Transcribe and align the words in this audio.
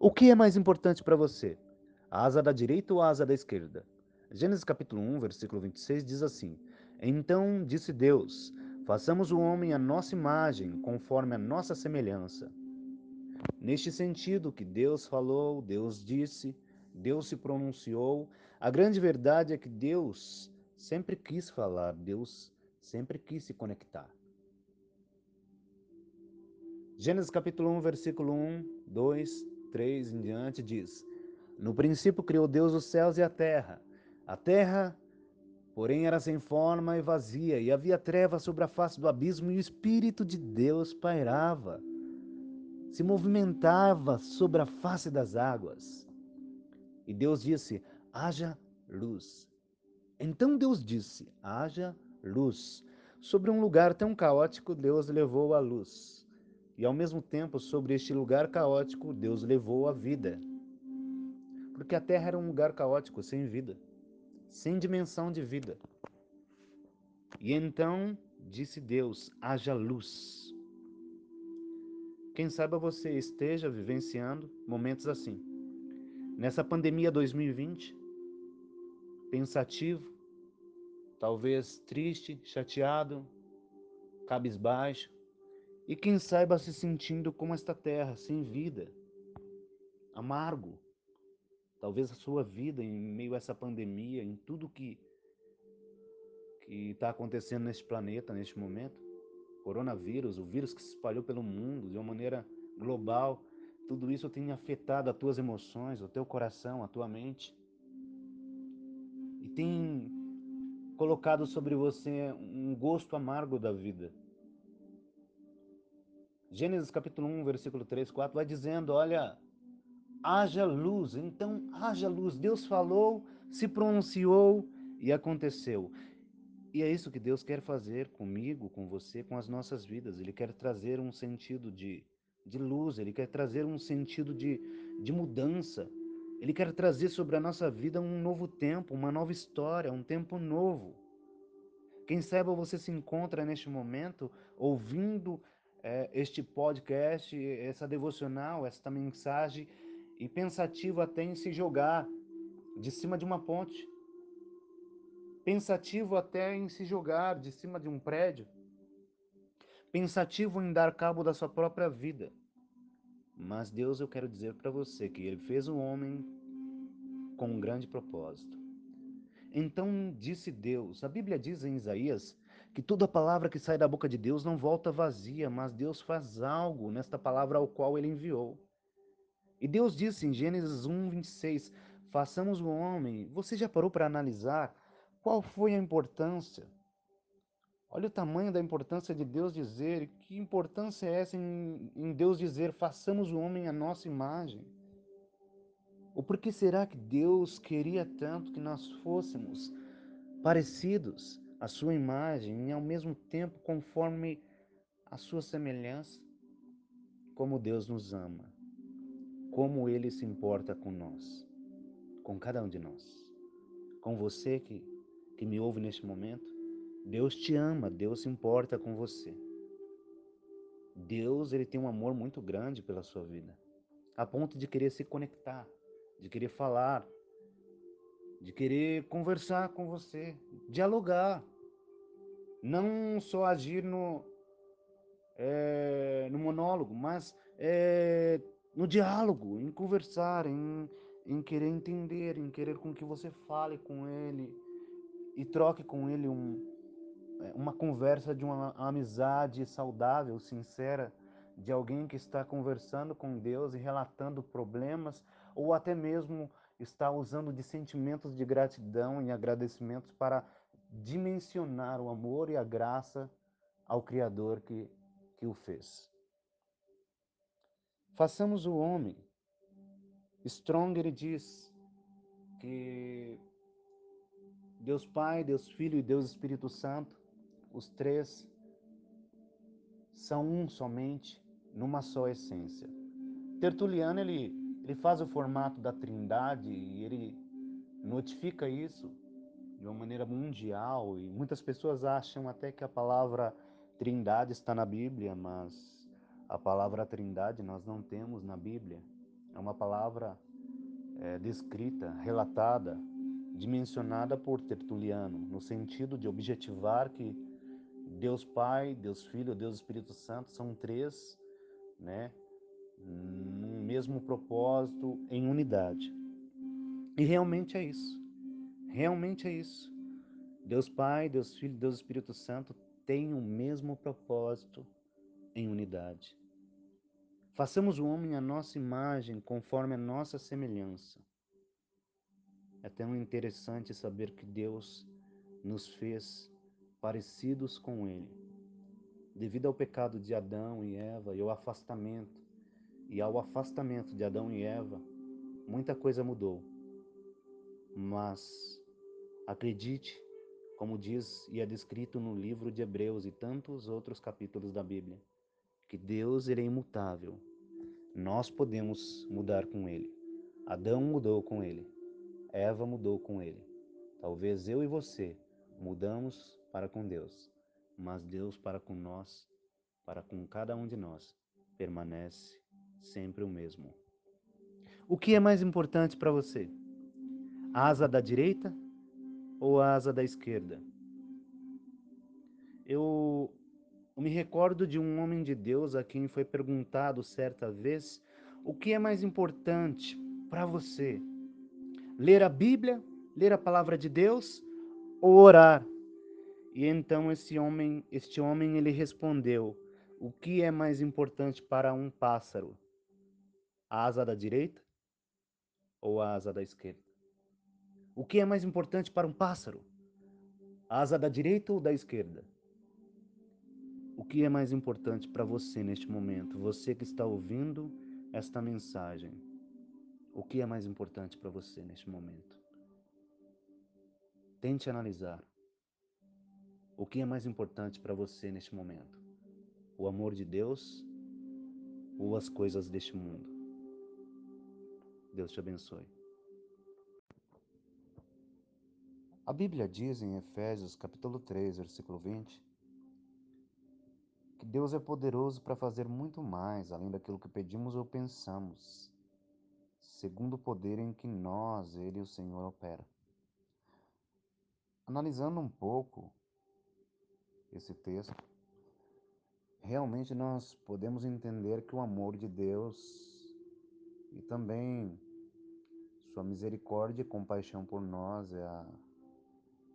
O 0.00 0.12
que 0.12 0.30
é 0.30 0.34
mais 0.34 0.56
importante 0.56 1.02
para 1.02 1.16
você? 1.16 1.58
A 2.08 2.24
asa 2.24 2.40
da 2.40 2.52
direita 2.52 2.94
ou 2.94 3.02
a 3.02 3.08
asa 3.08 3.26
da 3.26 3.34
esquerda? 3.34 3.84
Gênesis 4.30 4.62
capítulo 4.62 5.02
1, 5.02 5.18
versículo 5.18 5.60
26 5.60 6.04
diz 6.04 6.22
assim: 6.22 6.56
Então 7.02 7.64
disse 7.64 7.92
Deus: 7.92 8.54
Façamos 8.86 9.32
o 9.32 9.40
homem 9.40 9.72
à 9.72 9.78
nossa 9.78 10.14
imagem, 10.14 10.80
conforme 10.82 11.34
a 11.34 11.38
nossa 11.38 11.74
semelhança. 11.74 12.48
Neste 13.60 13.90
sentido 13.90 14.52
que 14.52 14.64
Deus 14.64 15.04
falou, 15.04 15.60
Deus 15.60 16.04
disse, 16.04 16.56
Deus 16.94 17.28
se 17.28 17.36
pronunciou, 17.36 18.28
a 18.60 18.70
grande 18.70 19.00
verdade 19.00 19.52
é 19.52 19.58
que 19.58 19.68
Deus 19.68 20.48
sempre 20.76 21.16
quis 21.16 21.50
falar, 21.50 21.92
Deus 21.92 22.52
sempre 22.80 23.18
quis 23.18 23.42
se 23.42 23.52
conectar. 23.52 24.08
Gênesis 26.96 27.30
capítulo 27.30 27.70
1, 27.70 27.80
versículo 27.80 28.32
1, 28.32 28.84
2, 28.86 29.57
3 29.70 30.12
em 30.12 30.20
diante 30.20 30.62
diz: 30.62 31.04
No 31.58 31.74
princípio 31.74 32.22
criou 32.22 32.48
Deus 32.48 32.72
os 32.72 32.86
céus 32.86 33.18
e 33.18 33.22
a 33.22 33.28
terra. 33.28 33.80
A 34.26 34.36
terra, 34.36 34.96
porém, 35.74 36.06
era 36.06 36.20
sem 36.20 36.38
forma 36.38 36.98
e 36.98 37.02
vazia, 37.02 37.60
e 37.60 37.70
havia 37.70 37.98
trevas 37.98 38.42
sobre 38.42 38.64
a 38.64 38.68
face 38.68 39.00
do 39.00 39.08
abismo, 39.08 39.50
e 39.50 39.56
o 39.56 39.60
Espírito 39.60 40.24
de 40.24 40.36
Deus 40.36 40.92
pairava, 40.92 41.80
se 42.92 43.02
movimentava 43.02 44.18
sobre 44.18 44.60
a 44.60 44.66
face 44.66 45.10
das 45.10 45.36
águas. 45.36 46.06
E 47.06 47.14
Deus 47.14 47.42
disse: 47.42 47.82
haja 48.12 48.58
luz. 48.88 49.48
Então 50.20 50.56
Deus 50.56 50.84
disse: 50.84 51.32
haja 51.42 51.96
luz. 52.22 52.84
Sobre 53.20 53.50
um 53.50 53.60
lugar 53.60 53.94
tão 53.94 54.14
caótico, 54.14 54.74
Deus 54.74 55.08
levou 55.08 55.54
a 55.54 55.58
luz. 55.58 56.27
E 56.78 56.84
ao 56.84 56.92
mesmo 56.92 57.20
tempo, 57.20 57.58
sobre 57.58 57.92
este 57.92 58.14
lugar 58.14 58.46
caótico, 58.48 59.12
Deus 59.12 59.42
levou 59.42 59.88
a 59.88 59.92
vida. 59.92 60.40
Porque 61.74 61.96
a 61.96 62.00
terra 62.00 62.28
era 62.28 62.38
um 62.38 62.46
lugar 62.46 62.72
caótico, 62.72 63.20
sem 63.20 63.46
vida, 63.46 63.76
sem 64.48 64.78
dimensão 64.78 65.32
de 65.32 65.42
vida. 65.42 65.76
E 67.40 67.52
então 67.52 68.16
disse 68.48 68.80
Deus: 68.80 69.28
haja 69.40 69.74
luz. 69.74 70.54
Quem 72.32 72.48
sabe 72.48 72.78
você 72.78 73.10
esteja 73.18 73.68
vivenciando 73.68 74.48
momentos 74.64 75.08
assim. 75.08 75.42
Nessa 76.36 76.62
pandemia 76.62 77.10
2020, 77.10 77.96
pensativo, 79.32 80.08
talvez 81.18 81.80
triste, 81.80 82.40
chateado, 82.44 83.26
cabisbaixo, 84.28 85.10
e 85.88 85.96
quem 85.96 86.18
saiba 86.18 86.58
se 86.58 86.74
sentindo 86.74 87.32
como 87.32 87.54
esta 87.54 87.74
terra, 87.74 88.14
sem 88.14 88.44
vida, 88.44 88.92
amargo. 90.14 90.78
Talvez 91.80 92.12
a 92.12 92.14
sua 92.14 92.44
vida 92.44 92.84
em 92.84 92.92
meio 92.92 93.32
a 93.32 93.38
essa 93.38 93.54
pandemia, 93.54 94.22
em 94.22 94.36
tudo 94.36 94.68
que 94.68 94.98
que 96.66 96.90
está 96.90 97.08
acontecendo 97.08 97.64
neste 97.64 97.82
planeta 97.82 98.34
neste 98.34 98.58
momento, 98.58 99.00
coronavírus, 99.64 100.38
o 100.38 100.44
vírus 100.44 100.74
que 100.74 100.82
se 100.82 100.88
espalhou 100.90 101.22
pelo 101.22 101.42
mundo 101.42 101.88
de 101.88 101.96
uma 101.96 102.04
maneira 102.04 102.46
global, 102.76 103.42
tudo 103.88 104.10
isso 104.10 104.28
tem 104.28 104.52
afetado 104.52 105.08
as 105.08 105.16
tuas 105.16 105.38
emoções, 105.38 106.02
o 106.02 106.08
teu 106.08 106.26
coração, 106.26 106.82
a 106.82 106.88
tua 106.88 107.08
mente. 107.08 107.56
E 109.40 109.48
tem 109.48 110.10
colocado 110.98 111.46
sobre 111.46 111.74
você 111.74 112.30
um 112.34 112.74
gosto 112.74 113.16
amargo 113.16 113.58
da 113.58 113.72
vida. 113.72 114.12
Gênesis 116.50 116.90
capítulo 116.90 117.28
1, 117.28 117.44
versículo 117.44 117.84
3, 117.84 118.10
4 118.10 118.34
vai 118.34 118.44
dizendo, 118.44 118.92
olha, 118.92 119.36
haja 120.22 120.64
luz. 120.64 121.14
Então, 121.14 121.68
haja 121.72 122.08
luz. 122.08 122.38
Deus 122.38 122.66
falou, 122.66 123.24
se 123.50 123.68
pronunciou 123.68 124.68
e 125.00 125.12
aconteceu. 125.12 125.90
E 126.72 126.82
é 126.82 126.90
isso 126.90 127.10
que 127.10 127.18
Deus 127.18 127.42
quer 127.42 127.60
fazer 127.60 128.08
comigo, 128.08 128.68
com 128.70 128.86
você, 128.86 129.22
com 129.22 129.36
as 129.36 129.48
nossas 129.48 129.84
vidas. 129.84 130.18
Ele 130.20 130.32
quer 130.32 130.52
trazer 130.52 131.00
um 131.00 131.12
sentido 131.12 131.70
de 131.70 132.04
de 132.48 132.58
luz, 132.58 132.98
Ele 132.98 133.12
quer 133.12 133.26
trazer 133.26 133.64
um 133.64 133.78
sentido 133.78 134.34
de, 134.34 134.58
de 135.00 135.12
mudança. 135.12 135.88
Ele 136.40 136.52
quer 136.52 136.72
trazer 136.72 137.10
sobre 137.10 137.36
a 137.36 137.40
nossa 137.40 137.70
vida 137.70 138.00
um 138.00 138.20
novo 138.20 138.48
tempo, 138.48 138.94
uma 138.94 139.12
nova 139.12 139.32
história, 139.32 139.92
um 139.92 140.02
tempo 140.02 140.38
novo. 140.38 140.94
Quem 142.06 142.22
sabe 142.22 142.50
você 142.54 142.78
se 142.78 142.90
encontra 142.90 143.44
neste 143.44 143.68
momento 143.68 144.30
ouvindo 144.56 145.40
é, 145.82 146.10
este 146.12 146.42
podcast, 146.42 147.36
essa 147.60 147.86
devocional, 147.86 148.66
esta 148.66 148.90
mensagem, 148.90 149.68
e 150.18 150.28
pensativo 150.28 151.00
até 151.00 151.22
em 151.22 151.34
se 151.34 151.52
jogar 151.52 152.06
de 152.76 152.90
cima 152.90 153.16
de 153.16 153.24
uma 153.24 153.38
ponte. 153.38 153.88
Pensativo 155.44 156.16
até 156.16 156.56
em 156.56 156.68
se 156.68 156.84
jogar 156.84 157.38
de 157.38 157.50
cima 157.52 157.78
de 157.78 157.88
um 157.88 157.98
prédio 157.98 158.46
pensativo 159.90 160.60
em 160.60 160.72
dar 160.72 160.94
cabo 160.94 161.24
da 161.24 161.32
sua 161.32 161.48
própria 161.48 161.88
vida. 161.88 162.32
Mas 163.36 163.70
Deus, 163.70 164.00
eu 164.00 164.08
quero 164.08 164.28
dizer 164.28 164.54
para 164.54 164.70
você 164.70 165.08
que 165.08 165.22
Ele 165.22 165.36
fez 165.36 165.68
o 165.68 165.76
homem 165.76 166.24
com 167.36 167.48
um 167.48 167.60
grande 167.60 167.86
propósito. 167.86 168.56
Então 169.52 170.14
disse 170.18 170.50
Deus, 170.50 171.02
a 171.02 171.08
Bíblia 171.08 171.38
diz 171.38 171.64
em 171.64 171.74
Isaías 171.74 172.36
que 172.78 172.82
toda 172.82 173.08
palavra 173.08 173.48
que 173.48 173.58
sai 173.58 173.76
da 173.76 173.88
boca 173.88 174.08
de 174.08 174.16
Deus 174.16 174.44
não 174.44 174.56
volta 174.56 174.92
vazia, 174.92 175.50
mas 175.50 175.74
Deus 175.74 176.00
faz 176.00 176.40
algo 176.40 176.92
nesta 176.92 177.18
palavra 177.18 177.58
ao 177.58 177.66
qual 177.66 177.98
Ele 177.98 178.06
enviou. 178.06 178.56
E 179.60 179.66
Deus 179.66 179.96
disse 179.96 180.28
em 180.28 180.32
Gênesis 180.32 180.86
1, 180.86 181.10
26, 181.10 181.72
façamos 182.08 182.60
o 182.60 182.68
homem. 182.68 183.26
Você 183.32 183.56
já 183.56 183.68
parou 183.68 183.90
para 183.90 184.06
analisar 184.06 184.72
qual 185.20 185.42
foi 185.42 185.74
a 185.74 185.76
importância 185.76 186.68
Olha 187.90 188.06
o 188.06 188.10
tamanho 188.10 188.52
da 188.52 188.60
importância 188.60 189.12
de 189.12 189.24
Deus 189.24 189.52
dizer, 189.52 190.06
que 190.20 190.38
importância 190.38 191.06
é 191.06 191.20
essa 191.20 191.36
em, 191.36 191.90
em 191.96 192.12
Deus 192.12 192.38
dizer, 192.38 192.72
façamos 192.72 193.32
o 193.32 193.40
homem 193.40 193.66
à 193.66 193.72
nossa 193.72 194.06
imagem? 194.06 194.64
Ou 196.14 196.22
por 196.22 196.38
que 196.38 196.52
será 196.52 196.86
que 196.86 196.96
Deus 196.96 197.58
queria 197.58 198.06
tanto 198.06 198.52
que 198.52 198.60
nós 198.60 198.86
fôssemos 199.02 199.72
parecidos 200.44 201.40
à 201.60 201.66
sua 201.66 201.94
imagem 201.94 202.68
e 202.68 202.72
ao 202.72 202.80
mesmo 202.80 203.14
tempo 203.14 203.58
conforme 203.60 204.40
a 205.06 205.16
sua 205.16 205.42
semelhança? 205.42 206.20
Como 207.34 207.58
Deus 207.58 207.88
nos 207.88 208.12
ama, 208.12 208.52
como 209.52 209.88
Ele 209.88 210.10
se 210.10 210.24
importa 210.24 210.74
com 210.74 210.90
nós, 210.90 211.46
com 212.22 212.38
cada 212.38 212.62
um 212.62 212.68
de 212.68 212.78
nós, 212.78 213.26
com 214.00 214.16
você 214.16 214.58
que, 214.58 214.82
que 215.36 215.46
me 215.46 215.60
ouve 215.60 215.80
neste 215.80 216.04
momento, 216.04 216.44
Deus 217.04 217.34
te 217.34 217.54
ama, 217.54 217.90
Deus 217.90 218.22
se 218.22 218.28
importa 218.28 218.78
com 218.78 218.94
você. 218.94 219.34
Deus, 220.94 221.52
ele 221.52 221.64
tem 221.64 221.80
um 221.80 221.88
amor 221.88 222.12
muito 222.12 222.42
grande 222.42 222.82
pela 222.82 223.02
sua 223.02 223.24
vida, 223.24 223.56
a 224.16 224.26
ponto 224.26 224.58
de 224.58 224.66
querer 224.66 224.90
se 224.90 225.04
conectar, 225.04 225.66
de 226.20 226.28
querer 226.28 226.48
falar, 226.48 227.06
de 228.40 228.52
querer 228.52 229.04
conversar 229.04 229.68
com 229.70 229.86
você, 229.86 230.36
dialogar. 230.68 231.42
Não 232.62 233.20
só 233.20 233.44
agir 233.44 233.84
no, 233.84 234.24
é, 235.36 236.28
no 236.30 236.38
monólogo, 236.38 236.94
mas 236.94 237.34
é, 237.58 238.40
no 238.74 238.86
diálogo, 238.86 239.58
em 239.58 239.70
conversar, 239.70 240.46
em, 240.46 240.88
em 241.26 241.40
querer 241.42 241.68
entender, 241.68 242.36
em 242.36 242.50
querer 242.50 242.78
com 242.78 242.92
que 242.94 243.04
você 243.04 243.30
fale 243.46 243.78
com 243.78 244.08
ele 244.08 244.52
e 245.36 245.44
troque 245.44 245.84
com 245.84 246.08
ele 246.08 246.28
um, 246.28 246.64
é, 247.40 247.52
uma 247.54 247.72
conversa 247.72 248.34
de 248.34 248.44
uma 248.44 248.74
amizade 248.76 249.64
saudável, 249.66 250.38
sincera, 250.40 251.12
de 251.56 251.72
alguém 251.72 252.06
que 252.06 252.16
está 252.16 252.44
conversando 252.44 253.14
com 253.14 253.38
Deus 253.38 253.74
e 253.74 253.78
relatando 253.78 254.42
problemas, 254.42 255.24
ou 255.54 255.72
até 255.72 255.94
mesmo 255.94 256.50
está 256.78 257.10
usando 257.10 257.52
de 257.52 257.62
sentimentos 257.62 258.34
de 258.36 258.44
gratidão 258.44 259.20
e 259.22 259.30
agradecimentos 259.30 260.12
para 260.12 260.44
dimensionar 260.90 262.00
o 262.00 262.08
amor 262.08 262.48
e 262.50 262.56
a 262.56 262.64
graça 262.64 263.30
ao 263.86 264.02
Criador 264.02 264.60
que, 264.60 264.90
que 265.36 265.46
o 265.46 265.54
fez. 265.54 266.10
Façamos 268.14 268.66
o 268.66 268.76
homem. 268.76 269.16
Strong 270.44 270.98
ele 270.98 271.10
diz 271.10 271.72
que 272.60 273.38
Deus 274.80 275.04
Pai, 275.06 275.44
Deus 275.44 275.70
Filho 275.72 275.98
e 275.98 276.02
Deus 276.02 276.26
Espírito 276.26 276.68
Santo 276.68 277.18
os 277.72 277.88
três 277.88 278.48
são 280.14 280.46
um 280.46 280.68
somente, 280.68 281.40
numa 281.74 282.02
só 282.02 282.28
essência. 282.28 282.88
Tertuliano 283.60 284.20
ele, 284.20 284.52
ele 284.88 284.94
faz 284.94 285.20
o 285.20 285.26
formato 285.26 285.82
da 285.82 285.92
Trindade 285.92 286.66
e 286.70 287.04
ele 287.04 287.36
notifica 288.02 288.66
isso 288.70 289.12
de 289.78 289.86
uma 289.86 289.92
maneira 289.92 290.24
mundial 290.24 291.14
e 291.18 291.28
muitas 291.28 291.60
pessoas 291.60 292.04
acham 292.04 292.48
até 292.48 292.72
que 292.72 292.82
a 292.82 292.88
palavra 292.88 293.54
Trindade 293.98 294.52
está 294.52 294.74
na 294.74 294.86
Bíblia, 294.86 295.34
mas 295.34 296.08
a 296.48 296.58
palavra 296.58 297.04
Trindade 297.04 297.62
nós 297.62 297.84
não 297.84 298.00
temos 298.00 298.42
na 298.42 298.56
Bíblia. 298.56 298.98
é 299.54 299.58
uma 299.58 299.74
palavra 299.74 300.38
é, 301.20 301.38
descrita, 301.38 302.10
relatada, 302.22 302.98
dimensionada 303.56 304.38
por 304.38 304.58
Tertuliano, 304.58 305.38
no 305.38 305.60
sentido 305.60 306.16
de 306.16 306.26
objetivar 306.26 307.10
que 307.10 307.36
Deus 308.18 308.42
Pai, 308.42 308.94
Deus 308.94 309.22
Filho, 309.22 309.54
Deus 309.54 309.74
Espírito 309.74 310.14
Santo 310.14 310.50
são 310.50 310.74
três, 310.74 311.38
né, 312.00 312.32
num 313.04 313.82
mesmo 313.82 314.20
propósito, 314.20 315.18
em 315.30 315.48
unidade. 315.48 316.12
E 317.16 317.24
realmente 317.24 317.76
é 317.76 317.84
isso. 317.84 318.18
Realmente 318.90 319.46
é 319.46 319.52
isso. 319.52 319.92
Deus 320.64 320.88
Pai, 320.88 321.28
Deus 321.28 321.56
Filho, 321.58 321.76
Deus 321.76 321.96
Espírito 321.96 322.32
Santo 322.32 322.74
têm 323.06 323.32
o 323.32 323.40
mesmo 323.40 323.96
propósito 323.96 324.86
em 325.54 325.68
unidade. 325.68 326.36
Façamos 327.54 327.98
o 327.98 328.06
homem 328.06 328.36
a 328.36 328.40
nossa 328.40 328.78
imagem, 328.78 329.40
conforme 329.40 329.94
a 329.94 329.98
nossa 329.98 330.38
semelhança. 330.38 331.18
É 332.82 332.88
tão 332.88 333.16
interessante 333.16 333.92
saber 333.92 334.30
que 334.32 334.46
Deus 334.46 335.08
nos 335.64 335.92
fez 335.94 336.48
parecidos 337.00 337.78
com 337.78 338.06
Ele. 338.06 338.30
Devido 339.34 339.66
ao 339.66 339.74
pecado 339.74 340.20
de 340.20 340.34
Adão 340.34 340.84
e 340.84 340.94
Eva 340.94 341.34
e 341.34 341.40
ao 341.40 341.50
afastamento, 341.50 342.47
e 343.08 343.20
ao 343.20 343.38
afastamento 343.38 344.14
de 344.14 344.22
Adão 344.22 344.52
e 344.52 344.62
Eva, 344.62 345.00
muita 345.66 345.94
coisa 345.94 346.22
mudou. 346.22 346.62
Mas 347.96 348.80
acredite, 349.46 350.20
como 350.76 350.98
diz 350.98 351.48
e 351.48 351.60
é 351.60 351.66
descrito 351.66 352.20
no 352.20 352.34
livro 352.34 352.70
de 352.70 352.82
Hebreus 352.82 353.24
e 353.24 353.32
tantos 353.32 353.88
outros 353.88 354.20
capítulos 354.20 354.72
da 354.72 354.82
Bíblia, 354.82 355.18
que 355.88 355.96
Deus 355.96 356.48
ele 356.48 356.60
é 356.60 356.64
imutável. 356.64 357.40
Nós 358.14 358.50
podemos 358.50 359.26
mudar 359.30 359.66
com 359.66 359.88
ele. 359.88 360.12
Adão 360.66 361.00
mudou 361.00 361.42
com 361.42 361.62
ele. 361.62 361.88
Eva 362.52 362.86
mudou 362.86 363.18
com 363.18 363.40
ele. 363.40 363.62
Talvez 364.20 364.68
eu 364.68 364.82
e 364.82 364.86
você 364.86 365.36
mudamos 365.80 366.58
para 366.72 366.88
com 366.88 367.06
Deus, 367.06 367.50
mas 367.96 368.24
Deus 368.24 368.56
para 368.56 368.80
com 368.80 368.94
nós, 368.94 369.48
para 370.04 370.22
com 370.22 370.46
cada 370.46 370.76
um 370.76 370.86
de 370.86 370.96
nós, 370.96 371.36
permanece 371.76 372.60
sempre 373.02 373.44
o 373.44 373.48
mesmo. 373.48 373.94
O 375.08 375.16
que 375.16 375.34
é 375.34 375.40
mais 375.40 375.62
importante 375.62 376.16
para 376.16 376.30
você? 376.30 376.70
A 377.72 377.88
asa 377.88 378.08
da 378.08 378.20
direita 378.20 378.74
ou 379.60 379.80
a 379.80 379.94
asa 379.94 380.12
da 380.12 380.22
esquerda? 380.22 380.80
Eu 382.84 383.52
eu 384.18 384.22
me 384.22 384.30
recordo 384.30 384.84
de 384.84 384.98
um 384.98 385.20
homem 385.20 385.44
de 385.44 385.54
Deus 385.54 385.94
a 385.94 386.02
quem 386.02 386.26
foi 386.26 386.44
perguntado 386.44 387.22
certa 387.22 387.70
vez 387.70 388.20
o 388.64 388.74
que 388.74 388.92
é 388.92 388.98
mais 388.98 389.22
importante 389.22 390.18
para 390.50 390.66
você: 390.66 391.22
ler 392.18 392.42
a 392.42 392.48
Bíblia, 392.48 393.00
ler 393.36 393.52
a 393.52 393.58
palavra 393.58 393.96
de 393.96 394.08
Deus 394.08 394.60
ou 395.20 395.36
orar? 395.36 395.86
E 396.74 396.84
então 396.84 397.30
esse 397.30 397.58
homem, 397.58 398.04
este 398.10 398.40
homem, 398.40 398.76
ele 398.76 398.90
respondeu: 398.90 399.76
O 400.18 400.32
que 400.32 400.62
é 400.62 400.70
mais 400.70 401.00
importante 401.00 401.62
para 401.62 401.94
um 401.94 402.10
pássaro? 402.10 402.76
A 403.90 404.04
asa 404.04 404.24
da 404.24 404.34
direita 404.34 404.82
ou 406.00 406.20
a 406.20 406.34
asa 406.34 406.52
da 406.52 406.62
esquerda? 406.62 407.02
O 408.14 408.24
que 408.24 408.40
é 408.40 408.44
mais 408.44 408.64
importante 408.64 409.10
para 409.10 409.26
um 409.26 409.32
pássaro? 409.32 409.84
A 410.88 411.00
asa 411.00 411.18
da 411.18 411.28
direita 411.28 411.72
ou 411.72 411.80
da 411.80 411.92
esquerda? 411.92 412.44
O 414.16 414.24
que 414.24 414.42
é 414.42 414.48
mais 414.48 414.72
importante 414.72 415.28
para 415.28 415.44
você 415.44 415.82
neste 415.82 416.10
momento? 416.10 416.58
Você 416.58 416.94
que 416.94 417.04
está 417.04 417.24
ouvindo 417.24 417.92
esta 418.32 418.60
mensagem. 418.60 419.32
O 420.32 420.42
que 420.42 420.60
é 420.60 420.66
mais 420.66 420.86
importante 420.86 421.36
para 421.38 421.50
você 421.50 421.84
neste 421.84 422.08
momento? 422.08 422.56
Tente 424.60 424.90
analisar. 424.90 425.42
O 426.96 427.06
que 427.06 427.20
é 427.20 427.24
mais 427.24 427.46
importante 427.46 428.00
para 428.00 428.14
você 428.14 428.50
neste 428.50 428.74
momento? 428.74 429.18
O 429.96 430.06
amor 430.06 430.34
de 430.34 430.44
Deus 430.44 431.04
ou 432.18 432.36
as 432.36 432.48
coisas 432.48 432.88
deste 432.88 433.16
mundo? 433.16 433.57
Deus 435.32 435.52
te 435.52 435.60
abençoe. 435.60 436.06
A 439.46 439.52
Bíblia 439.52 439.88
diz 439.88 440.20
em 440.20 440.36
Efésios 440.36 440.94
capítulo 440.94 441.38
3, 441.38 441.78
versículo 441.78 442.18
20, 442.18 442.62
que 444.58 444.66
Deus 444.66 444.92
é 444.92 444.98
poderoso 444.98 445.62
para 445.62 445.76
fazer 445.76 446.08
muito 446.08 446.42
mais 446.42 446.92
além 446.92 447.10
daquilo 447.10 447.38
que 447.38 447.48
pedimos 447.48 447.94
ou 447.94 448.04
pensamos, 448.04 449.10
segundo 450.00 450.54
o 450.54 450.58
poder 450.58 450.98
em 450.98 451.12
que 451.12 451.26
nós, 451.26 451.96
Ele, 451.96 452.18
o 452.18 452.26
Senhor, 452.26 452.62
opera. 452.66 453.06
Analisando 455.06 455.60
um 455.60 455.68
pouco 455.68 456.30
esse 457.72 457.94
texto, 457.94 458.34
realmente 459.80 460.34
nós 460.34 460.74
podemos 460.84 461.24
entender 461.24 461.86
que 461.86 461.94
o 461.94 462.00
amor 462.00 462.36
de 462.36 462.48
Deus 462.48 463.37
e 464.32 464.42
também 464.42 465.18
sua 466.32 466.44
misericórdia 466.44 467.22
e 467.22 467.24
compaixão 467.24 467.84
por 467.84 468.00
nós 468.00 468.52
é, 468.52 468.62
a, 468.62 468.86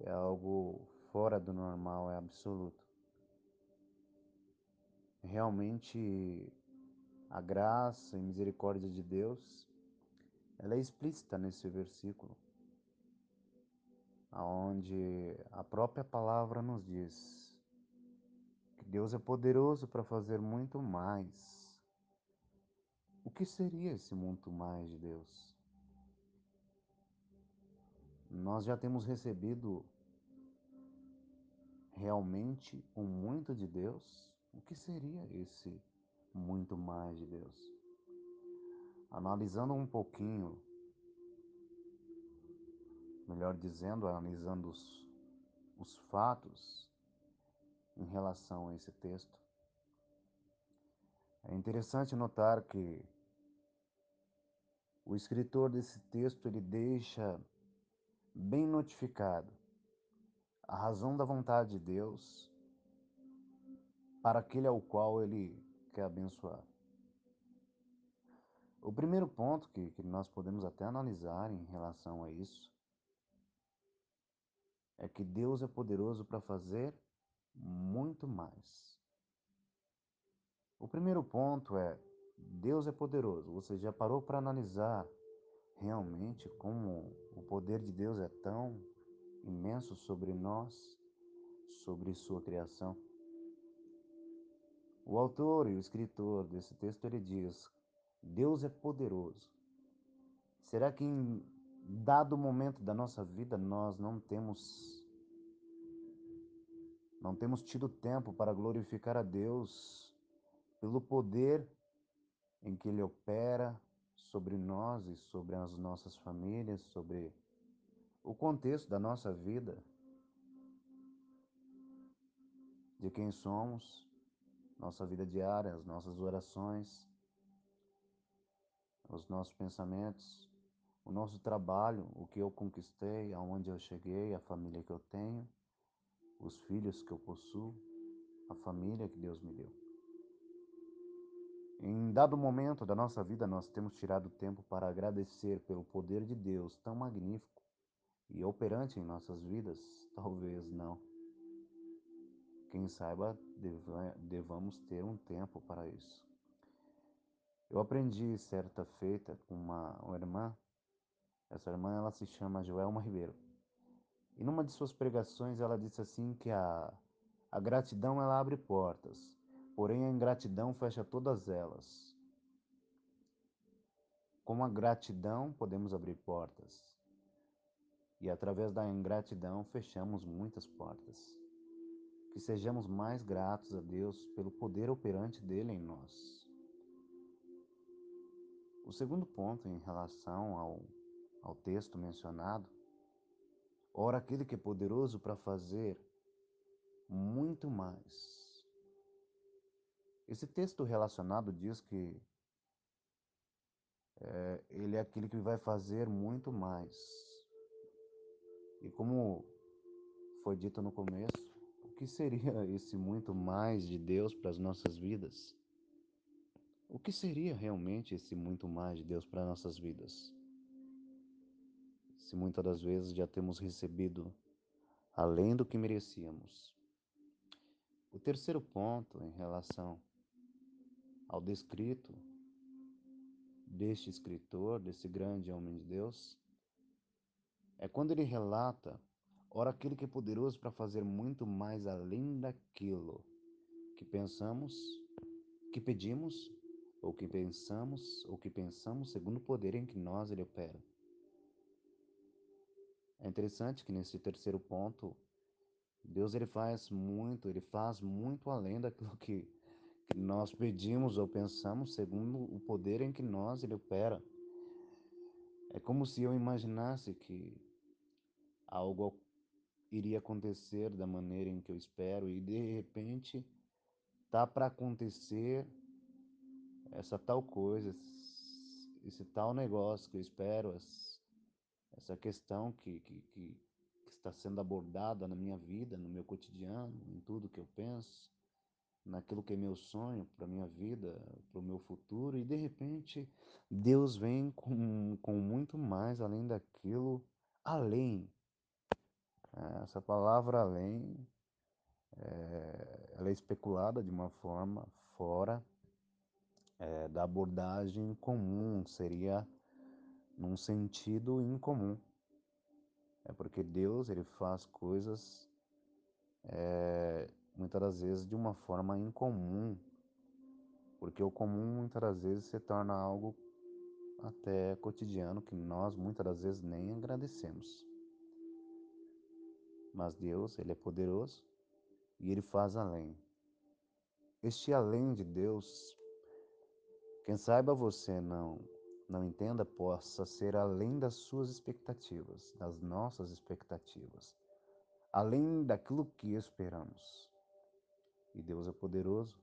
é 0.01 0.11
algo 0.11 0.87
fora 1.11 1.39
do 1.39 1.53
normal, 1.53 2.11
é 2.11 2.17
absoluto 2.17 2.83
realmente 5.23 6.53
a 7.29 7.41
graça 7.41 8.17
e 8.17 8.21
misericórdia 8.21 8.89
de 8.89 9.01
Deus, 9.01 9.67
ela 10.59 10.75
é 10.75 10.79
explícita 10.79 11.37
nesse 11.37 11.67
versículo, 11.67 12.37
aonde 14.31 15.35
a 15.51 15.63
própria 15.63 16.03
palavra 16.03 16.61
nos 16.61 16.85
diz 16.85 17.57
que 18.77 18.85
Deus 18.85 19.13
é 19.13 19.17
poderoso 19.17 19.87
para 19.87 20.03
fazer 20.03 20.39
muito 20.39 20.81
mais. 20.81 21.62
Que 23.35 23.45
seria 23.45 23.93
esse 23.93 24.13
muito 24.13 24.51
mais 24.51 24.87
de 24.89 24.97
Deus? 24.97 25.55
Nós 28.29 28.63
já 28.63 28.77
temos 28.77 29.05
recebido 29.05 29.83
realmente 31.93 32.83
o 32.95 33.01
muito 33.01 33.55
de 33.55 33.67
Deus? 33.67 34.31
O 34.53 34.61
que 34.61 34.75
seria 34.75 35.27
esse 35.41 35.81
muito 36.33 36.77
mais 36.77 37.17
de 37.17 37.25
Deus? 37.25 37.73
Analisando 39.09 39.73
um 39.73 39.85
pouquinho, 39.85 40.59
melhor 43.27 43.55
dizendo, 43.55 44.07
analisando 44.07 44.69
os, 44.69 45.07
os 45.77 45.95
fatos 46.09 46.87
em 47.97 48.05
relação 48.05 48.67
a 48.67 48.75
esse 48.75 48.91
texto, 48.91 49.39
é 51.45 51.55
interessante 51.55 52.15
notar 52.15 52.61
que 52.63 53.03
o 55.05 55.15
escritor 55.15 55.69
desse 55.69 55.99
texto 55.99 56.45
ele 56.45 56.61
deixa 56.61 57.39
bem 58.33 58.65
notificado 58.65 59.51
a 60.67 60.75
razão 60.75 61.15
da 61.15 61.25
vontade 61.25 61.71
de 61.71 61.79
Deus 61.79 62.51
para 64.21 64.39
aquele 64.39 64.67
ao 64.67 64.81
qual 64.81 65.21
ele 65.21 65.61
quer 65.91 66.03
abençoar. 66.03 66.63
O 68.81 68.91
primeiro 68.91 69.27
ponto 69.27 69.69
que, 69.69 69.91
que 69.91 70.03
nós 70.03 70.27
podemos 70.27 70.65
até 70.65 70.85
analisar 70.85 71.51
em 71.51 71.63
relação 71.65 72.23
a 72.23 72.31
isso 72.31 72.71
é 74.97 75.07
que 75.07 75.23
Deus 75.23 75.61
é 75.61 75.67
poderoso 75.67 76.23
para 76.23 76.39
fazer 76.39 76.93
muito 77.55 78.27
mais. 78.27 78.99
O 80.79 80.87
primeiro 80.87 81.23
ponto 81.23 81.77
é 81.77 81.97
Deus 82.49 82.87
é 82.87 82.91
poderoso. 82.91 83.51
Você 83.53 83.77
já 83.77 83.91
parou 83.91 84.21
para 84.21 84.37
analisar 84.37 85.05
realmente 85.77 86.49
como 86.57 87.13
o 87.35 87.41
poder 87.43 87.79
de 87.79 87.91
Deus 87.91 88.19
é 88.19 88.29
tão 88.41 88.79
imenso 89.43 89.95
sobre 89.95 90.33
nós, 90.33 90.97
sobre 91.83 92.13
sua 92.13 92.41
criação? 92.41 92.97
O 95.05 95.17
autor 95.17 95.67
e 95.67 95.75
o 95.75 95.79
escritor 95.79 96.45
desse 96.45 96.73
texto 96.75 97.03
ele 97.05 97.19
diz: 97.19 97.69
Deus 98.21 98.63
é 98.63 98.69
poderoso. 98.69 99.51
Será 100.61 100.91
que 100.91 101.03
em 101.03 101.43
dado 101.85 102.37
momento 102.37 102.81
da 102.81 102.93
nossa 102.93 103.23
vida 103.23 103.57
nós 103.57 103.99
não 103.99 104.19
temos 104.19 105.03
não 107.21 107.35
temos 107.35 107.63
tido 107.63 107.87
tempo 107.87 108.33
para 108.33 108.53
glorificar 108.53 109.15
a 109.15 109.23
Deus 109.23 110.13
pelo 110.81 110.99
poder 110.99 111.65
em 112.63 112.75
que 112.75 112.87
ele 112.89 113.01
opera 113.01 113.79
sobre 114.15 114.57
nós 114.57 115.05
e 115.07 115.15
sobre 115.15 115.55
as 115.55 115.75
nossas 115.77 116.15
famílias, 116.17 116.81
sobre 116.81 117.33
o 118.23 118.33
contexto 118.33 118.89
da 118.89 118.99
nossa 118.99 119.31
vida, 119.33 119.77
de 122.99 123.11
quem 123.11 123.31
somos, 123.31 124.07
nossa 124.79 125.05
vida 125.05 125.25
diária, 125.25 125.75
as 125.75 125.85
nossas 125.85 126.19
orações. 126.19 127.07
os 129.09 129.27
nossos 129.29 129.53
pensamentos, 129.53 130.49
o 131.05 131.11
nosso 131.11 131.37
trabalho, 131.39 132.09
o 132.15 132.25
que 132.27 132.39
eu 132.39 132.49
conquistei, 132.49 133.33
aonde 133.33 133.69
eu 133.69 133.79
cheguei, 133.79 134.33
a 134.33 134.39
família 134.39 134.81
que 134.81 134.91
eu 134.91 134.99
tenho, 135.11 135.47
os 136.39 136.57
filhos 136.61 137.03
que 137.03 137.11
eu 137.11 137.19
possuo, 137.19 137.75
a 138.49 138.55
família 138.55 139.07
que 139.07 139.17
Deus 139.17 139.39
me 139.41 139.53
deu. 139.53 139.82
Em 141.85 142.13
dado 142.13 142.37
momento 142.37 142.85
da 142.85 142.95
nossa 142.95 143.21
vida, 143.25 143.45
nós 143.45 143.67
temos 143.67 143.93
tirado 143.95 144.29
tempo 144.29 144.63
para 144.69 144.87
agradecer 144.87 145.59
pelo 145.67 145.83
poder 145.83 146.23
de 146.23 146.33
Deus 146.33 146.77
tão 146.77 146.95
magnífico 146.95 147.61
e 148.29 148.41
operante 148.41 149.01
em 149.01 149.03
nossas 149.03 149.43
vidas? 149.43 149.77
Talvez 150.15 150.71
não. 150.71 150.97
Quem 152.71 152.87
saiba, 152.87 153.37
devamos 154.17 154.79
ter 154.83 155.03
um 155.03 155.17
tempo 155.17 155.59
para 155.67 155.85
isso. 155.85 156.25
Eu 157.69 157.81
aprendi 157.81 158.37
certa 158.37 158.85
feita 158.85 159.37
com 159.49 159.53
uma, 159.53 159.99
uma 160.03 160.15
irmã. 160.15 160.57
Essa 161.49 161.69
irmã 161.69 161.97
ela 161.97 162.11
se 162.11 162.25
chama 162.25 162.63
Joelma 162.63 163.01
Ribeiro. 163.01 163.35
E 164.37 164.43
numa 164.45 164.63
de 164.63 164.71
suas 164.71 164.93
pregações 164.93 165.59
ela 165.59 165.77
disse 165.77 165.99
assim 165.99 166.33
que 166.35 166.49
a, 166.49 166.93
a 167.51 167.59
gratidão 167.59 168.21
ela 168.21 168.39
abre 168.39 168.55
portas, 168.55 169.37
porém 169.75 170.05
a 170.05 170.09
ingratidão 170.09 170.73
fecha 170.73 171.03
todas 171.03 171.47
elas. 171.47 172.15
Com 174.43 174.63
a 174.63 174.69
gratidão 174.69 175.53
podemos 175.53 175.93
abrir 175.93 176.15
portas, 176.15 176.97
e 178.19 178.29
através 178.29 178.71
da 178.71 178.87
ingratidão 178.87 179.63
fechamos 179.65 180.25
muitas 180.25 180.65
portas. 180.65 181.35
Que 182.31 182.39
sejamos 182.39 182.87
mais 182.87 183.21
gratos 183.21 183.75
a 183.75 183.81
Deus 183.81 184.25
pelo 184.35 184.49
poder 184.49 184.89
operante 184.89 185.39
dele 185.41 185.73
em 185.73 185.79
nós. 185.79 186.47
O 188.85 188.91
segundo 188.91 189.25
ponto 189.25 189.67
em 189.67 189.77
relação 189.77 190.57
ao, 190.57 190.81
ao 191.41 191.55
texto 191.55 191.97
mencionado, 191.97 192.67
ora 193.93 194.17
aquele 194.17 194.43
que 194.43 194.55
é 194.55 194.57
poderoso 194.57 195.19
para 195.19 195.35
fazer 195.35 195.97
muito 197.07 197.69
mais. 197.69 198.42
Esse 200.27 200.47
texto 200.47 200.83
relacionado 200.83 201.51
diz 201.51 201.81
que 201.81 202.21
é, 204.21 204.63
ele 204.69 204.95
é 204.95 205.01
aquele 205.01 205.27
que 205.27 205.37
vai 205.37 205.57
fazer 205.57 206.07
muito 206.07 206.51
mais. 206.51 206.95
E 208.81 208.89
como 208.91 209.45
foi 210.43 210.55
dito 210.55 210.81
no 210.81 210.91
começo, 210.91 211.45
o 211.83 211.89
que 211.89 212.07
seria 212.07 212.65
esse 212.73 212.95
muito 212.95 213.33
mais 213.35 213.87
de 213.87 213.97
Deus 213.97 214.33
para 214.33 214.49
as 214.49 214.59
nossas 214.59 214.97
vidas? 214.97 215.55
O 216.89 216.99
que 216.99 217.11
seria 217.11 217.55
realmente 217.55 218.15
esse 218.15 218.35
muito 218.35 218.67
mais 218.67 218.99
de 218.99 219.03
Deus 219.03 219.25
para 219.25 219.45
nossas 219.45 219.77
vidas? 219.77 220.31
Se 222.19 222.35
muitas 222.35 222.63
das 222.63 222.81
vezes 222.81 223.13
já 223.13 223.27
temos 223.27 223.59
recebido 223.59 224.33
além 225.15 225.55
do 225.55 225.65
que 225.65 225.77
merecíamos. 225.77 226.73
O 228.11 228.19
terceiro 228.19 228.61
ponto 228.61 229.21
em 229.23 229.31
relação 229.31 229.99
ao 231.33 231.41
descrito 231.41 232.13
deste 233.65 234.07
escritor, 234.07 234.79
desse 234.79 235.07
grande 235.07 235.49
homem 235.49 235.75
de 235.79 235.83
Deus, 235.83 236.37
é 237.79 237.87
quando 237.87 238.11
ele 238.11 238.21
relata, 238.21 239.01
ora 239.49 239.71
aquele 239.71 239.95
que 239.95 240.05
é 240.05 240.07
poderoso 240.07 240.59
para 240.59 240.69
fazer 240.69 241.03
muito 241.03 241.43
mais 241.47 241.87
além 241.87 242.39
daquilo 242.39 243.25
que 243.97 244.05
pensamos, 244.05 244.75
que 245.73 245.81
pedimos, 245.81 246.35
ou 247.01 247.11
que 247.11 247.27
pensamos, 247.27 248.23
ou 248.25 248.37
que 248.37 248.51
pensamos 248.51 249.11
segundo 249.11 249.37
o 249.37 249.41
poder 249.41 249.73
em 249.73 249.87
que 249.87 249.97
nós 249.97 250.29
ele 250.29 250.43
opera. 250.43 250.79
É 253.19 253.27
interessante 253.27 253.83
que 253.83 253.91
nesse 253.91 254.19
terceiro 254.19 254.59
ponto, 254.59 255.15
Deus 256.03 256.35
ele 256.35 256.45
faz 256.45 256.91
muito, 256.91 257.47
ele 257.47 257.61
faz 257.61 257.99
muito 257.99 258.51
além 258.51 258.79
daquilo 258.79 259.17
que, 259.17 259.49
que 260.09 260.17
nós 260.17 260.53
pedimos 260.53 261.17
ou 261.17 261.27
pensamos, 261.27 261.93
segundo 261.93 262.37
o 262.53 262.59
poder 262.59 263.01
em 263.01 263.11
que 263.11 263.21
nós 263.21 263.63
ele 263.63 263.73
opera. 263.73 264.21
É 265.71 265.79
como 265.79 266.05
se 266.05 266.21
eu 266.21 266.33
imaginasse 266.33 267.13
que 267.13 267.51
algo 268.67 269.15
iria 269.91 270.17
acontecer 270.17 270.89
da 270.89 271.05
maneira 271.05 271.49
em 271.49 271.61
que 271.61 271.71
eu 271.71 271.77
espero 271.77 272.27
e 272.29 272.39
de 272.41 272.73
repente 272.73 273.45
tá 274.29 274.45
para 274.47 274.67
acontecer 274.67 275.67
essa 276.91 277.17
tal 277.17 277.41
coisa, 277.41 277.95
esse 279.03 279.23
tal 279.25 279.53
negócio 279.53 280.09
que 280.09 280.17
eu 280.17 280.21
espero, 280.21 280.75
essa 281.95 282.15
questão 282.17 282.71
que, 282.71 282.99
que, 283.01 283.21
que 283.31 283.57
está 284.07 284.31
sendo 284.31 284.61
abordada 284.61 285.27
na 285.27 285.35
minha 285.35 285.57
vida, 285.57 285.97
no 285.97 286.09
meu 286.09 286.23
cotidiano, 286.23 286.93
em 287.07 287.19
tudo 287.19 287.49
que 287.49 287.59
eu 287.59 287.67
penso, 287.75 288.31
naquilo 289.05 289.43
que 289.43 289.53
é 289.53 289.57
meu 289.57 289.75
sonho 289.75 290.25
para 290.37 290.47
minha 290.47 290.67
vida, 290.67 291.13
para 291.51 291.59
o 291.59 291.63
meu 291.63 291.79
futuro, 291.79 292.37
e 292.37 292.43
de 292.43 292.55
repente 292.55 293.29
Deus 293.69 294.15
vem 294.15 294.51
com, 294.51 295.17
com 295.21 295.33
muito 295.39 295.77
mais 295.77 296.21
além 296.21 296.47
daquilo, 296.47 297.21
além 297.63 298.29
essa 299.83 300.01
palavra 300.01 300.61
além, 300.61 301.15
é, 302.17 303.15
ela 303.17 303.29
é 303.29 303.31
especulada 303.31 304.03
de 304.03 304.09
uma 304.09 304.29
forma 304.29 304.87
fora 305.15 305.63
é, 306.79 307.07
da 307.09 307.23
abordagem 307.23 308.15
comum, 308.15 308.83
seria 308.85 309.47
num 310.37 310.57
sentido 310.57 311.41
incomum. 311.41 311.97
É 313.25 313.31
porque 313.31 313.63
Deus 313.63 314.09
ele 314.09 314.23
faz 314.23 314.65
coisas 314.65 315.47
é, 316.45 317.27
muitas 317.55 317.81
das 317.81 318.01
vezes 318.01 318.25
de 318.25 318.35
uma 318.35 318.53
forma 318.53 318.97
incomum, 318.97 319.77
porque 320.99 321.21
o 321.21 321.31
comum 321.31 321.77
muitas 321.77 322.01
das 322.01 322.21
vezes 322.21 322.45
se 322.45 322.59
torna 322.59 322.93
algo 322.93 323.35
até 324.21 324.75
cotidiano 324.77 325.41
que 325.41 325.55
nós 325.55 325.95
muitas 325.95 326.25
das 326.25 326.39
vezes 326.39 326.61
nem 326.61 326.93
agradecemos. 326.93 327.85
Mas 329.93 330.15
Deus, 330.15 330.57
ele 330.57 330.71
é 330.71 330.75
poderoso 330.75 331.43
e 332.19 332.31
ele 332.31 332.41
faz 332.41 332.75
além. 332.75 333.15
Este 334.41 334.73
além 334.73 335.13
de 335.13 335.23
Deus, 335.23 335.95
quem 337.25 337.37
saiba 337.37 337.73
você 337.73 338.19
não 338.19 338.59
não 339.07 339.23
entenda, 339.23 339.63
possa 339.63 340.25
ser 340.25 340.55
além 340.55 340.97
das 340.97 341.15
suas 341.15 341.49
expectativas, 341.49 342.53
das 342.57 342.81
nossas 342.81 343.29
expectativas, 343.29 344.35
além 345.11 345.63
daquilo 345.63 346.05
que 346.17 346.33
esperamos. 346.33 347.29
E 348.33 348.41
Deus 348.41 348.67
é 348.67 348.71
poderoso 348.71 349.37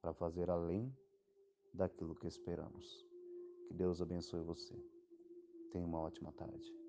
para 0.00 0.12
fazer 0.12 0.50
além 0.50 0.94
daquilo 1.72 2.14
que 2.14 2.26
esperamos. 2.26 3.04
Que 3.66 3.74
Deus 3.74 4.00
abençoe 4.00 4.42
você. 4.42 4.74
Tenha 5.72 5.86
uma 5.86 6.00
ótima 6.00 6.32
tarde. 6.32 6.83